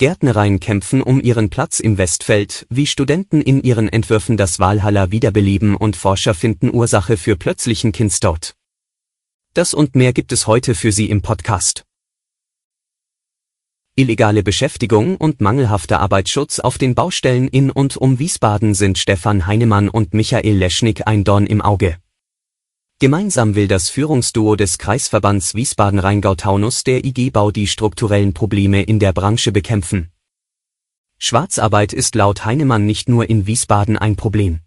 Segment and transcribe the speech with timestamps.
[0.00, 5.76] Gärtnereien kämpfen um ihren Platz im Westfeld, wie Studenten in ihren Entwürfen das Walhalla wiederbeleben
[5.76, 8.54] und Forscher finden Ursache für plötzlichen Kindstod.
[9.52, 11.84] Das und mehr gibt es heute für Sie im Podcast.
[13.94, 19.90] Illegale Beschäftigung und mangelhafter Arbeitsschutz auf den Baustellen in und um Wiesbaden sind Stefan Heinemann
[19.90, 21.98] und Michael Leschnik ein Dorn im Auge.
[23.00, 29.14] Gemeinsam will das Führungsduo des Kreisverbands Wiesbaden-Rheingau-Taunus der IG Bau die strukturellen Probleme in der
[29.14, 30.12] Branche bekämpfen.
[31.16, 34.60] Schwarzarbeit ist laut Heinemann nicht nur in Wiesbaden ein Problem.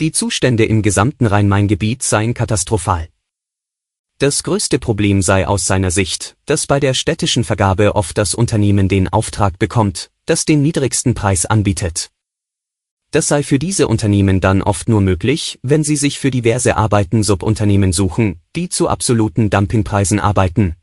[0.00, 3.08] Die Zustände im gesamten Rhein-Main-Gebiet seien katastrophal.
[4.18, 8.86] Das größte Problem sei aus seiner Sicht, dass bei der städtischen Vergabe oft das Unternehmen
[8.86, 12.10] den Auftrag bekommt, das den niedrigsten Preis anbietet.
[13.14, 17.22] Das sei für diese Unternehmen dann oft nur möglich, wenn sie sich für diverse Arbeiten
[17.22, 20.74] Subunternehmen suchen, die zu absoluten Dumpingpreisen arbeiten.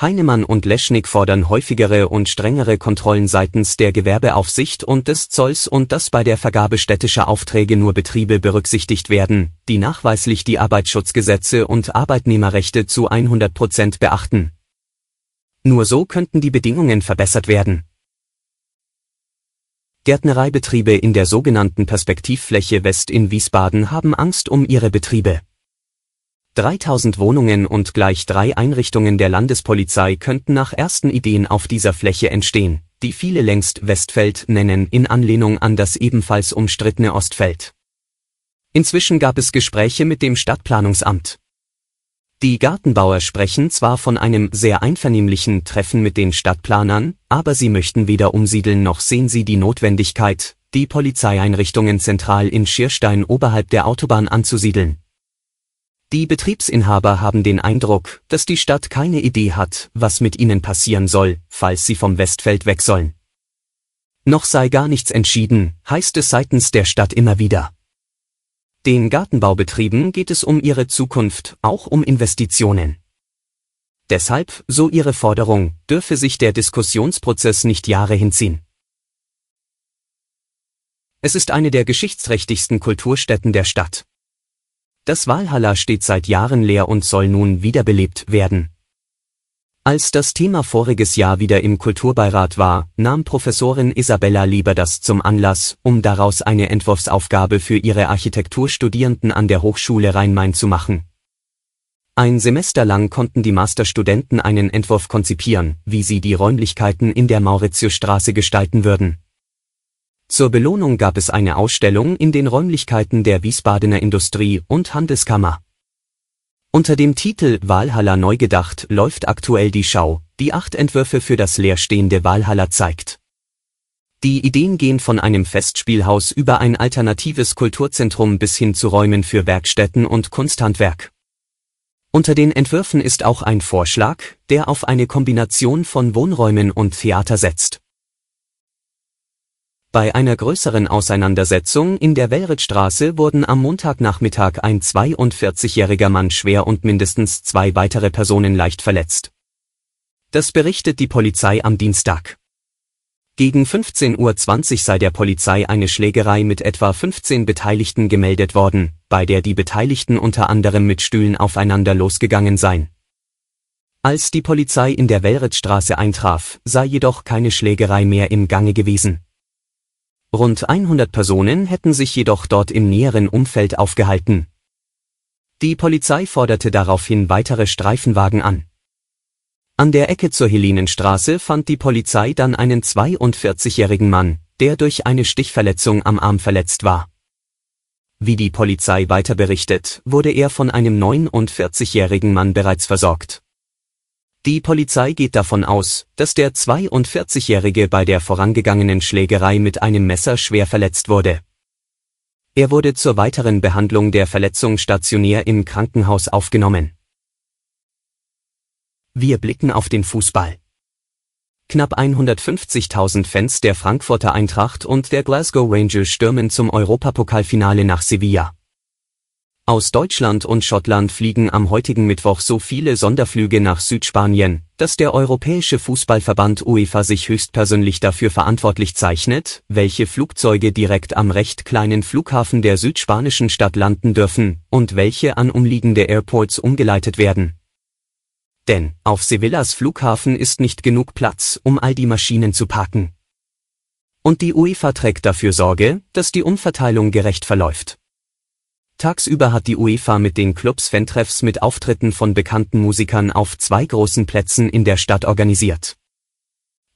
[0.00, 5.92] Heinemann und Leschnik fordern häufigere und strengere Kontrollen seitens der Gewerbeaufsicht und des Zolls und
[5.92, 11.94] dass bei der Vergabe städtischer Aufträge nur Betriebe berücksichtigt werden, die nachweislich die Arbeitsschutzgesetze und
[11.94, 14.50] Arbeitnehmerrechte zu 100 Prozent beachten.
[15.62, 17.84] Nur so könnten die Bedingungen verbessert werden.
[20.04, 25.42] Gärtnereibetriebe in der sogenannten Perspektivfläche West in Wiesbaden haben Angst um ihre Betriebe.
[26.54, 32.30] 3000 Wohnungen und gleich drei Einrichtungen der Landespolizei könnten nach ersten Ideen auf dieser Fläche
[32.30, 37.72] entstehen, die viele längst Westfeld nennen in Anlehnung an das ebenfalls umstrittene Ostfeld.
[38.72, 41.38] Inzwischen gab es Gespräche mit dem Stadtplanungsamt.
[42.42, 48.08] Die Gartenbauer sprechen zwar von einem sehr einvernehmlichen Treffen mit den Stadtplanern, aber sie möchten
[48.08, 54.26] weder umsiedeln noch sehen sie die Notwendigkeit, die Polizeieinrichtungen zentral in Schierstein oberhalb der Autobahn
[54.26, 54.96] anzusiedeln.
[56.12, 61.06] Die Betriebsinhaber haben den Eindruck, dass die Stadt keine Idee hat, was mit ihnen passieren
[61.06, 63.14] soll, falls sie vom Westfeld weg sollen.
[64.24, 67.70] Noch sei gar nichts entschieden, heißt es seitens der Stadt immer wieder.
[68.84, 72.96] Den Gartenbaubetrieben geht es um ihre Zukunft, auch um Investitionen.
[74.10, 78.62] Deshalb, so ihre Forderung, dürfe sich der Diskussionsprozess nicht Jahre hinziehen.
[81.20, 84.04] Es ist eine der geschichtsträchtigsten Kulturstätten der Stadt.
[85.04, 88.70] Das Walhalla steht seit Jahren leer und soll nun wiederbelebt werden.
[89.84, 95.20] Als das Thema voriges Jahr wieder im Kulturbeirat war, nahm Professorin Isabella Lieber das zum
[95.20, 101.02] Anlass, um daraus eine Entwurfsaufgabe für ihre Architekturstudierenden an der Hochschule Rhein-Main zu machen.
[102.14, 107.40] Ein Semester lang konnten die Masterstudenten einen Entwurf konzipieren, wie sie die Räumlichkeiten in der
[107.40, 109.18] Mauritiusstraße gestalten würden.
[110.28, 115.60] Zur Belohnung gab es eine Ausstellung in den Räumlichkeiten der Wiesbadener Industrie- und Handelskammer.
[116.74, 121.58] Unter dem Titel Walhalla neu gedacht läuft aktuell die Schau, die acht Entwürfe für das
[121.58, 123.18] leerstehende Walhalla zeigt.
[124.24, 129.46] Die Ideen gehen von einem Festspielhaus über ein alternatives Kulturzentrum bis hin zu Räumen für
[129.46, 131.12] Werkstätten und Kunsthandwerk.
[132.10, 137.36] Unter den Entwürfen ist auch ein Vorschlag, der auf eine Kombination von Wohnräumen und Theater
[137.36, 137.81] setzt.
[139.92, 146.82] Bei einer größeren Auseinandersetzung in der Wellrittstraße wurden am Montagnachmittag ein 42-jähriger Mann schwer und
[146.82, 149.32] mindestens zwei weitere Personen leicht verletzt.
[150.30, 152.38] Das berichtet die Polizei am Dienstag.
[153.36, 154.16] Gegen 15.20
[154.72, 159.52] Uhr sei der Polizei eine Schlägerei mit etwa 15 Beteiligten gemeldet worden, bei der die
[159.52, 162.88] Beteiligten unter anderem mit Stühlen aufeinander losgegangen seien.
[164.00, 169.20] Als die Polizei in der Wellrittstraße eintraf, sei jedoch keine Schlägerei mehr im Gange gewesen.
[170.34, 174.46] Rund 100 Personen hätten sich jedoch dort im näheren Umfeld aufgehalten.
[175.60, 178.64] Die Polizei forderte daraufhin weitere Streifenwagen an.
[179.76, 185.26] An der Ecke zur Helenenstraße fand die Polizei dann einen 42-jährigen Mann, der durch eine
[185.26, 187.08] Stichverletzung am Arm verletzt war.
[188.18, 193.42] Wie die Polizei weiter berichtet, wurde er von einem 49-jährigen Mann bereits versorgt.
[194.44, 200.36] Die Polizei geht davon aus, dass der 42-Jährige bei der vorangegangenen Schlägerei mit einem Messer
[200.36, 201.42] schwer verletzt wurde.
[202.56, 206.90] Er wurde zur weiteren Behandlung der Verletzung stationär im Krankenhaus aufgenommen.
[209.14, 210.56] Wir blicken auf den Fußball.
[211.68, 218.56] Knapp 150.000 Fans der Frankfurter Eintracht und der Glasgow Rangers stürmen zum Europapokalfinale nach Sevilla.
[219.64, 225.14] Aus Deutschland und Schottland fliegen am heutigen Mittwoch so viele Sonderflüge nach Südspanien, dass der
[225.14, 232.60] Europäische Fußballverband UEFA sich höchstpersönlich dafür verantwortlich zeichnet, welche Flugzeuge direkt am recht kleinen Flughafen
[232.60, 237.54] der südspanischen Stadt landen dürfen und welche an umliegende Airports umgeleitet werden.
[238.66, 243.12] Denn auf Sevillas Flughafen ist nicht genug Platz, um all die Maschinen zu parken.
[244.22, 248.01] Und die UEFA trägt dafür Sorge, dass die Umverteilung gerecht verläuft.
[248.98, 253.84] Tagsüber hat die UEFA mit den Clubs Fantreffs mit Auftritten von bekannten Musikern auf zwei
[253.84, 255.96] großen Plätzen in der Stadt organisiert.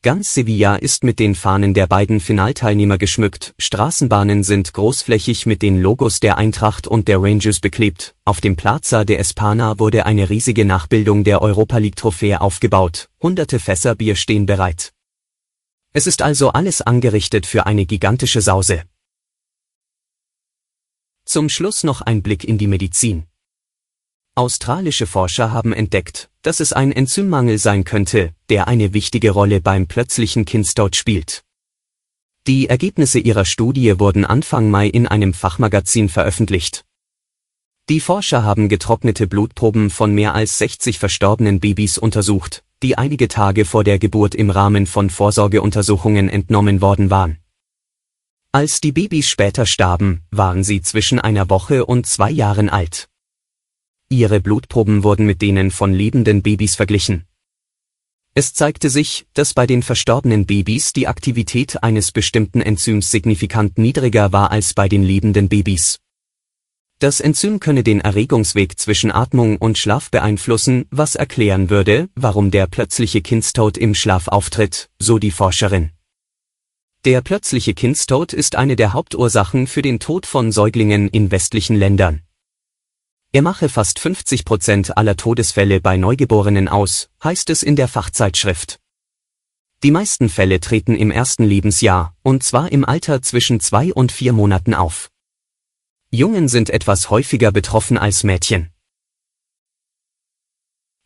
[0.03, 5.83] Ganz Sevilla ist mit den Fahnen der beiden Finalteilnehmer geschmückt, Straßenbahnen sind großflächig mit den
[5.83, 10.65] Logos der Eintracht und der Rangers beklebt, auf dem Plaza de Espana wurde eine riesige
[10.65, 14.93] Nachbildung der Europa League Trophäe aufgebaut, hunderte Fässer Bier stehen bereit.
[15.93, 18.85] Es ist also alles angerichtet für eine gigantische Sause.
[21.28, 23.25] Zum Schluss noch ein Blick in die Medizin.
[24.37, 29.88] Australische Forscher haben entdeckt, dass es ein Enzymmangel sein könnte, der eine wichtige Rolle beim
[29.88, 31.43] plötzlichen Kindstod spielt.
[32.46, 36.84] Die Ergebnisse ihrer Studie wurden Anfang Mai in einem Fachmagazin veröffentlicht.
[37.88, 43.64] Die Forscher haben getrocknete Blutproben von mehr als 60 verstorbenen Babys untersucht, die einige Tage
[43.64, 47.38] vor der Geburt im Rahmen von Vorsorgeuntersuchungen entnommen worden waren.
[48.56, 53.06] Als die Babys später starben, waren sie zwischen einer Woche und zwei Jahren alt.
[54.08, 57.26] Ihre Blutproben wurden mit denen von lebenden Babys verglichen.
[58.32, 64.32] Es zeigte sich, dass bei den verstorbenen Babys die Aktivität eines bestimmten Enzyms signifikant niedriger
[64.32, 65.99] war als bei den lebenden Babys.
[66.99, 72.69] Das Enzym könne den Erregungsweg zwischen Atmung und Schlaf beeinflussen, was erklären würde, warum der
[72.69, 75.91] plötzliche Kindstod im Schlaf auftritt, so die Forscherin.
[77.06, 82.23] Der plötzliche Kindstod ist eine der Hauptursachen für den Tod von Säuglingen in westlichen Ländern.
[83.31, 88.81] Er mache fast 50 Prozent aller Todesfälle bei Neugeborenen aus, heißt es in der Fachzeitschrift.
[89.85, 94.32] Die meisten Fälle treten im ersten Lebensjahr, und zwar im Alter zwischen zwei und vier
[94.32, 95.09] Monaten auf.
[96.11, 98.73] Jungen sind etwas häufiger betroffen als Mädchen.